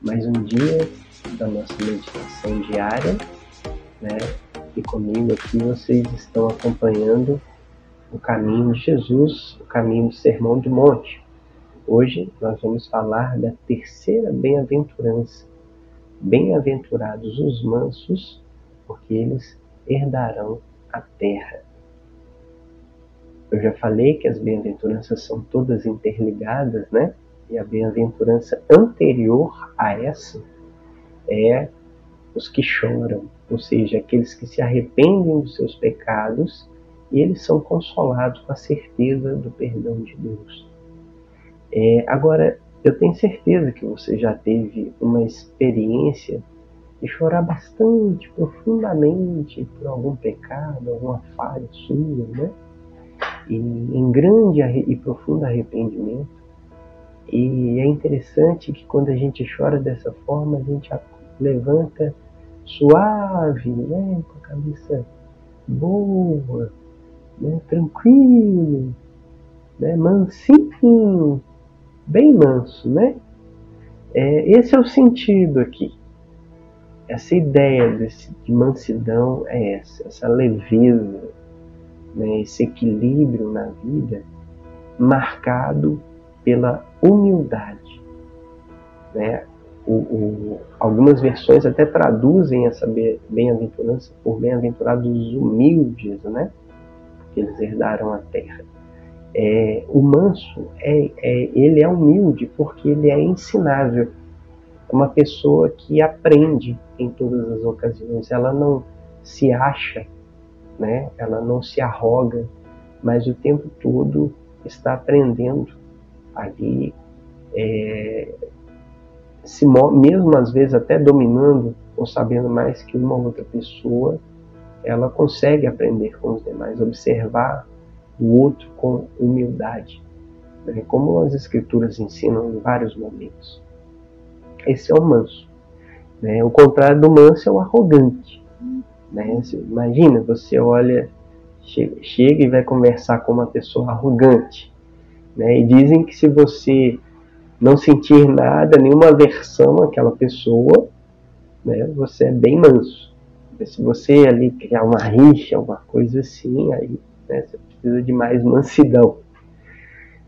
mais 0.00 0.24
um 0.24 0.32
dia 0.32 0.78
da 1.38 1.48
nossa 1.48 1.74
meditação 1.84 2.60
diária, 2.60 3.16
né? 4.00 4.16
E 4.76 4.82
comigo 4.82 5.32
aqui 5.32 5.58
vocês 5.58 6.06
estão 6.12 6.46
acompanhando 6.46 7.40
o 8.12 8.18
caminho 8.18 8.72
de 8.72 8.78
Jesus, 8.78 9.58
o 9.60 9.64
caminho 9.64 10.08
do 10.08 10.14
Sermão 10.14 10.60
do 10.60 10.70
Monte. 10.70 11.20
Hoje 11.84 12.32
nós 12.40 12.60
vamos 12.60 12.86
falar 12.86 13.36
da 13.38 13.52
terceira 13.66 14.32
bem-aventurança. 14.32 15.44
Bem-aventurados 16.20 17.36
os 17.40 17.62
mansos, 17.64 18.40
porque 18.86 19.14
eles 19.14 19.58
herdarão 19.86 20.60
a 20.92 21.00
terra. 21.00 21.62
Eu 23.50 23.60
já 23.60 23.72
falei 23.72 24.14
que 24.14 24.28
as 24.28 24.38
bem-aventuranças 24.38 25.24
são 25.24 25.40
todas 25.40 25.86
interligadas, 25.86 26.88
né? 26.92 27.14
E 27.50 27.58
a 27.58 27.64
bem-aventurança 27.64 28.62
anterior 28.70 29.72
a 29.76 29.92
essa 29.94 30.42
é 31.28 31.68
os 32.34 32.48
que 32.48 32.62
choram, 32.62 33.24
ou 33.50 33.58
seja, 33.58 33.98
aqueles 33.98 34.34
que 34.34 34.46
se 34.46 34.60
arrependem 34.60 35.40
dos 35.40 35.56
seus 35.56 35.74
pecados 35.74 36.68
e 37.10 37.20
eles 37.20 37.42
são 37.42 37.60
consolados 37.60 38.40
com 38.42 38.52
a 38.52 38.56
certeza 38.56 39.34
do 39.34 39.50
perdão 39.50 40.00
de 40.02 40.14
Deus. 40.16 40.68
É, 41.72 42.04
agora, 42.06 42.58
eu 42.84 42.98
tenho 42.98 43.14
certeza 43.14 43.72
que 43.72 43.84
você 43.84 44.18
já 44.18 44.34
teve 44.34 44.92
uma 45.00 45.22
experiência 45.22 46.42
de 47.00 47.08
chorar 47.08 47.42
bastante, 47.42 48.30
profundamente 48.30 49.66
por 49.78 49.86
algum 49.88 50.16
pecado, 50.16 50.90
alguma 50.90 51.18
falha 51.36 51.68
sua, 51.70 52.26
né? 52.36 52.50
E 53.48 53.56
em 53.56 54.10
grande 54.10 54.60
e 54.60 54.96
profundo 54.96 55.44
arrependimento. 55.44 56.37
E 57.30 57.80
é 57.80 57.86
interessante 57.86 58.72
que 58.72 58.84
quando 58.86 59.10
a 59.10 59.16
gente 59.16 59.44
chora 59.56 59.78
dessa 59.78 60.12
forma, 60.24 60.58
a 60.58 60.62
gente 60.62 60.90
levanta 61.40 62.14
suave, 62.64 63.70
né? 63.70 64.22
com 64.26 64.38
a 64.38 64.48
cabeça 64.48 65.06
boa, 65.66 66.72
né? 67.38 67.60
tranquilo, 67.68 68.94
né? 69.78 69.96
mansinho, 69.96 71.40
bem 72.06 72.32
manso, 72.32 72.88
né? 72.88 73.16
É, 74.14 74.50
esse 74.58 74.74
é 74.74 74.80
o 74.80 74.84
sentido 74.84 75.60
aqui. 75.60 75.94
Essa 77.08 77.34
ideia 77.34 77.90
desse, 77.96 78.34
de 78.44 78.52
mansidão 78.52 79.44
é 79.48 79.74
essa, 79.74 80.08
essa 80.08 80.28
leveza, 80.28 81.30
né? 82.14 82.40
esse 82.40 82.64
equilíbrio 82.64 83.52
na 83.52 83.66
vida 83.84 84.22
marcado 84.98 86.02
pela 86.42 86.84
humildade. 87.02 88.00
Né? 89.14 89.44
O, 89.86 89.94
o, 89.94 90.60
algumas 90.78 91.20
versões 91.20 91.64
até 91.64 91.86
traduzem 91.86 92.66
essa 92.66 92.86
bem-aventurança 93.28 94.12
por 94.22 94.38
bem-aventurados 94.38 95.06
humildes, 95.34 96.22
né? 96.24 96.50
porque 97.16 97.40
eles 97.40 97.58
herdaram 97.60 98.12
a 98.12 98.18
terra. 98.18 98.64
É, 99.34 99.84
o 99.88 100.00
manso 100.00 100.68
é, 100.80 101.10
é, 101.22 101.50
ele 101.54 101.82
é 101.82 101.88
humilde 101.88 102.50
porque 102.56 102.88
ele 102.88 103.10
é 103.10 103.20
ensinável. 103.20 104.10
É 104.90 104.94
uma 104.94 105.08
pessoa 105.08 105.68
que 105.68 106.00
aprende 106.00 106.78
em 106.98 107.10
todas 107.10 107.52
as 107.52 107.64
ocasiões. 107.64 108.30
Ela 108.30 108.52
não 108.52 108.82
se 109.22 109.52
acha, 109.52 110.06
né? 110.78 111.10
Ela 111.18 111.40
não 111.40 111.62
se 111.62 111.80
arroga, 111.80 112.46
mas 113.02 113.26
o 113.26 113.34
tempo 113.34 113.68
todo 113.80 114.32
está 114.64 114.94
aprendendo 114.94 115.77
ali, 116.38 116.94
é, 117.54 118.34
se, 119.44 119.66
mesmo 119.66 120.36
às 120.36 120.52
vezes 120.52 120.74
até 120.74 120.98
dominando 120.98 121.74
ou 121.96 122.06
sabendo 122.06 122.48
mais 122.48 122.82
que 122.82 122.96
uma 122.96 123.16
outra 123.16 123.44
pessoa, 123.44 124.18
ela 124.84 125.08
consegue 125.08 125.66
aprender 125.66 126.18
com 126.18 126.34
os 126.34 126.44
demais, 126.44 126.80
observar 126.80 127.66
o 128.20 128.38
outro 128.38 128.68
com 128.76 129.06
humildade, 129.18 130.02
né? 130.64 130.82
como 130.86 131.20
as 131.20 131.34
escrituras 131.34 131.98
ensinam 131.98 132.54
em 132.54 132.58
vários 132.58 132.96
momentos. 132.96 133.62
Esse 134.66 134.92
é 134.92 134.94
o 134.94 135.02
manso. 135.02 135.48
Né? 136.20 136.42
O 136.44 136.50
contrário 136.50 137.00
do 137.00 137.10
manso 137.10 137.48
é 137.48 137.52
o 137.52 137.60
arrogante. 137.60 138.44
Né? 139.12 139.40
Imagina, 139.52 140.20
você 140.20 140.58
olha, 140.58 141.08
chega, 141.62 141.96
chega 142.02 142.44
e 142.44 142.48
vai 142.48 142.62
conversar 142.62 143.20
com 143.20 143.32
uma 143.32 143.46
pessoa 143.46 143.90
arrogante. 143.90 144.72
Né? 145.38 145.60
E 145.60 145.64
dizem 145.64 146.04
que 146.04 146.16
se 146.16 146.28
você 146.28 146.98
não 147.60 147.76
sentir 147.76 148.28
nada, 148.28 148.76
nenhuma 148.76 149.06
aversão 149.06 149.76
àquela 149.84 150.10
pessoa, 150.10 150.88
né, 151.64 151.86
você 151.94 152.24
é 152.24 152.32
bem 152.32 152.56
manso. 152.56 153.14
Se 153.64 153.80
você 153.82 154.26
ali 154.26 154.50
criar 154.50 154.82
uma 154.84 154.98
rixa, 154.98 155.58
uma 155.58 155.76
coisa 155.76 156.20
assim, 156.20 156.72
aí 156.74 156.90
né, 157.28 157.42
você 157.42 157.58
precisa 157.58 158.02
de 158.02 158.12
mais 158.12 158.42
mansidão. 158.42 159.18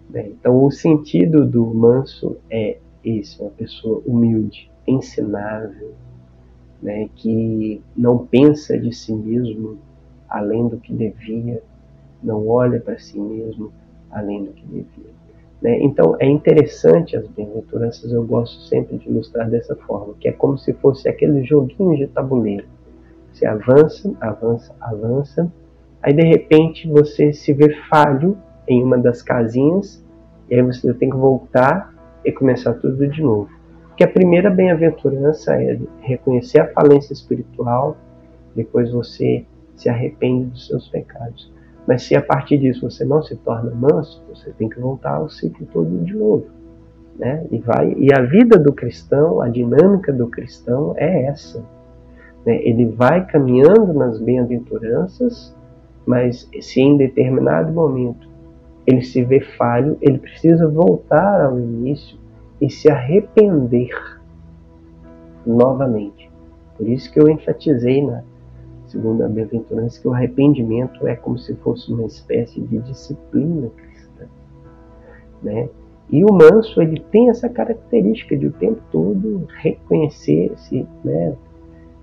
Né? 0.09 0.29
Então, 0.29 0.65
o 0.65 0.71
sentido 0.71 1.45
do 1.45 1.65
manso 1.67 2.37
é 2.49 2.79
esse: 3.05 3.41
uma 3.41 3.51
pessoa 3.51 4.03
humilde, 4.05 4.71
ensinável, 4.87 5.93
né, 6.83 7.09
que 7.15 7.81
não 7.97 8.19
pensa 8.19 8.79
de 8.79 8.93
si 8.93 9.13
mesmo 9.13 9.79
além 10.29 10.69
do 10.69 10.79
que 10.79 10.93
devia, 10.93 11.63
não 12.23 12.47
olha 12.49 12.81
para 12.81 12.99
si 12.99 13.19
mesmo 13.19 13.73
além 14.11 14.45
do 14.45 14.53
que 14.53 14.65
devia. 14.67 15.11
Né? 15.61 15.79
Então 15.83 16.17
é 16.19 16.27
interessante 16.27 17.17
as 17.17 17.27
bem-aventuranças, 17.29 18.11
eu 18.13 18.25
gosto 18.25 18.63
sempre 18.63 18.99
de 18.99 19.09
ilustrar 19.09 19.49
dessa 19.49 19.77
forma, 19.77 20.15
que 20.19 20.29
é 20.29 20.33
como 20.33 20.57
se 20.57 20.73
fosse 20.75 21.09
aquele 21.09 21.45
joguinho 21.45 21.97
de 21.97 22.07
tabuleiro. 22.07 22.67
Você 23.33 23.47
avança, 23.47 24.13
avança, 24.21 24.75
avança, 24.81 25.53
aí 26.03 26.13
de 26.13 26.27
repente 26.27 26.89
você 26.89 27.33
se 27.33 27.53
vê 27.53 27.75
falho 27.89 28.37
em 28.67 28.83
uma 28.83 28.99
das 28.99 29.23
casinhas, 29.23 30.05
e 30.49 30.55
aí 30.55 30.63
você 30.63 30.93
tem 30.95 31.11
que 31.11 31.17
voltar 31.17 31.95
e 32.25 32.33
começar 32.33 32.75
tudo 32.75 33.07
de 33.07 33.23
novo. 33.23 33.49
Porque 33.89 34.05
a 34.05 34.09
primeira 34.09 34.51
bem-aventurança 34.51 35.55
é 35.55 35.79
reconhecer 36.01 36.61
a 36.61 36.73
falência 36.73 37.13
espiritual, 37.13 37.97
depois 38.55 38.91
você 38.91 39.45
se 39.77 39.89
arrepende 39.89 40.47
dos 40.47 40.67
seus 40.67 40.89
pecados. 40.89 41.53
Mas 41.87 42.03
se 42.03 42.15
a 42.15 42.23
partir 42.23 42.59
disso 42.59 42.89
você 42.89 43.05
não 43.05 43.23
se 43.23 43.37
torna 43.37 43.75
manso, 43.75 44.23
você 44.29 44.51
tem 44.51 44.69
que 44.69 44.79
voltar 44.79 45.17
ao 45.17 45.29
ciclo 45.29 45.67
todo 45.73 46.05
de 46.05 46.15
novo. 46.15 46.47
Né? 47.19 47.47
E, 47.51 47.59
vai, 47.59 47.95
e 47.97 48.13
a 48.13 48.23
vida 48.23 48.59
do 48.59 48.73
cristão, 48.73 49.41
a 49.41 49.49
dinâmica 49.49 50.13
do 50.13 50.29
cristão 50.29 50.95
é 50.97 51.27
essa. 51.27 51.63
Né? 52.47 52.63
Ele 52.63 52.87
vai 52.87 53.27
caminhando 53.27 53.93
nas 53.93 54.21
bem-aventuranças, 54.21 55.55
mas 56.07 56.49
se 56.61 56.81
em 56.81 56.97
determinado 56.97 57.73
momento 57.73 58.29
ele 58.87 59.03
se 59.03 59.23
vê 59.23 59.41
falho, 59.41 59.97
ele 60.01 60.19
precisa 60.19 60.67
voltar 60.67 61.45
ao 61.45 61.59
início 61.59 62.19
e 62.61 62.71
se 62.71 62.91
arrepender 62.91 63.91
novamente. 65.47 66.31
Por 66.77 66.89
isso 66.89 67.13
que 67.13 67.21
eu 67.21 67.29
enfatizei 67.29 68.05
na, 68.05 68.23
segundo 68.91 69.23
a 69.23 69.29
bem-aventurança, 69.29 70.01
que 70.01 70.09
o 70.09 70.13
arrependimento 70.13 71.07
é 71.07 71.15
como 71.15 71.39
se 71.39 71.55
fosse 71.57 71.93
uma 71.93 72.05
espécie 72.05 72.61
de 72.61 72.79
disciplina 72.81 73.69
cristã. 73.77 74.27
Né? 75.43 75.69
E 76.11 76.25
o 76.25 76.33
manso, 76.33 76.83
ele 76.83 77.01
tem 77.11 77.31
essa 77.31 77.49
característica 77.49 78.37
de 78.37 78.49
o 78.49 78.53
tempo 78.53 78.81
todo 78.91 79.47
reconhecer-se, 79.61 80.87
né? 81.05 81.37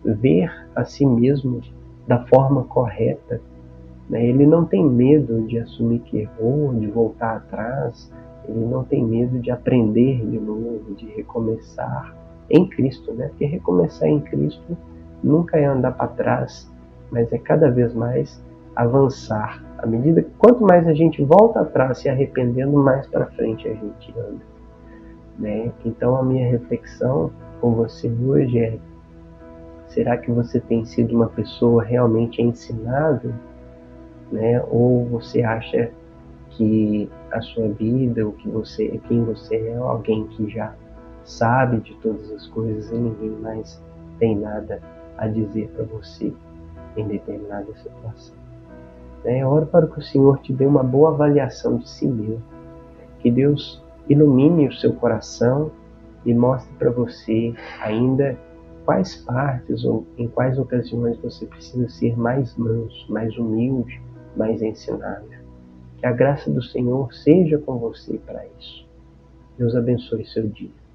ver 0.03 0.49
a 0.75 0.85
si 0.85 1.05
mesmo 1.05 1.61
da 2.07 2.25
forma 2.27 2.63
correta. 2.63 3.41
Né? 4.09 4.25
Ele 4.25 4.45
não 4.45 4.63
tem 4.63 4.85
medo 4.85 5.41
de 5.43 5.59
assumir 5.59 5.99
que 5.99 6.19
errou, 6.19 6.73
de 6.73 6.87
voltar 6.87 7.35
atrás, 7.35 8.09
ele 8.47 8.65
não 8.65 8.83
tem 8.83 9.03
medo 9.03 9.39
de 9.39 9.51
aprender 9.51 10.25
de 10.25 10.39
novo, 10.39 10.95
de 10.95 11.05
recomeçar 11.07 12.15
em 12.49 12.65
Cristo, 12.65 13.13
né? 13.13 13.27
Porque 13.27 13.45
recomeçar 13.45 14.07
em 14.07 14.21
Cristo 14.21 14.77
nunca 15.21 15.57
é 15.57 15.65
andar 15.65 15.91
para 15.91 16.07
trás, 16.07 16.71
mas 17.11 17.31
é 17.31 17.37
cada 17.37 17.69
vez 17.69 17.93
mais 17.93 18.41
avançar. 18.75 19.63
À 19.79 19.85
medida 19.85 20.21
que 20.21 20.31
quanto 20.37 20.63
mais 20.63 20.87
a 20.87 20.93
gente 20.93 21.23
volta 21.23 21.61
atrás 21.61 21.99
se 21.99 22.09
arrependendo, 22.09 22.77
mais 22.77 23.07
para 23.07 23.25
frente 23.27 23.67
a 23.67 23.73
gente 23.73 24.13
anda. 24.17 24.45
Né? 25.37 25.71
Então 25.85 26.15
a 26.15 26.23
minha 26.23 26.49
reflexão 26.49 27.31
com 27.59 27.73
você 27.73 28.07
hoje 28.07 28.59
é: 28.59 28.77
será 29.87 30.17
que 30.17 30.31
você 30.31 30.59
tem 30.59 30.85
sido 30.85 31.15
uma 31.15 31.27
pessoa 31.27 31.83
realmente 31.83 32.41
ensinável? 32.41 33.33
Né? 34.31 34.63
Ou 34.69 35.05
você 35.05 35.43
acha 35.43 35.91
que 36.51 37.09
a 37.31 37.41
sua 37.41 37.67
vida, 37.69 38.27
o 38.27 38.31
que 38.33 38.49
você, 38.49 38.99
quem 39.07 39.23
você 39.23 39.55
é, 39.55 39.75
alguém 39.77 40.25
que 40.27 40.49
já 40.49 40.73
sabe 41.23 41.77
de 41.81 41.93
todas 41.95 42.31
as 42.31 42.47
coisas 42.47 42.89
e 42.91 42.95
ninguém 42.95 43.29
mais 43.29 43.81
tem 44.17 44.37
nada 44.37 44.81
a 45.17 45.27
dizer 45.27 45.69
para 45.69 45.85
você? 45.85 46.33
Em 46.95 47.07
determinada 47.07 47.73
situação. 47.75 48.35
É 49.23 49.45
hora 49.45 49.65
para 49.65 49.87
que 49.87 49.99
o 49.99 50.01
Senhor 50.01 50.39
te 50.39 50.53
dê 50.53 50.65
uma 50.65 50.83
boa 50.83 51.09
avaliação 51.09 51.77
de 51.77 51.89
si 51.89 52.07
mesmo. 52.07 52.43
Que 53.19 53.29
Deus 53.29 53.83
ilumine 54.07 54.67
o 54.67 54.73
seu 54.73 54.93
coração 54.93 55.71
e 56.25 56.33
mostre 56.33 56.73
para 56.77 56.91
você 56.91 57.53
ainda 57.81 58.37
quais 58.85 59.15
partes 59.17 59.83
ou 59.83 60.05
em 60.17 60.27
quais 60.29 60.57
ocasiões 60.57 61.17
você 61.17 61.45
precisa 61.45 61.89
ser 61.89 62.17
mais 62.17 62.55
manso, 62.55 63.11
mais 63.11 63.37
humilde, 63.37 64.01
mais 64.35 64.61
ensinável. 64.61 65.39
Que 65.97 66.05
a 66.05 66.11
graça 66.11 66.49
do 66.49 66.63
Senhor 66.63 67.13
seja 67.13 67.57
com 67.57 67.77
você 67.77 68.17
para 68.19 68.45
isso. 68.57 68.87
Deus 69.57 69.75
abençoe 69.75 70.25
seu 70.25 70.47
dia. 70.47 70.86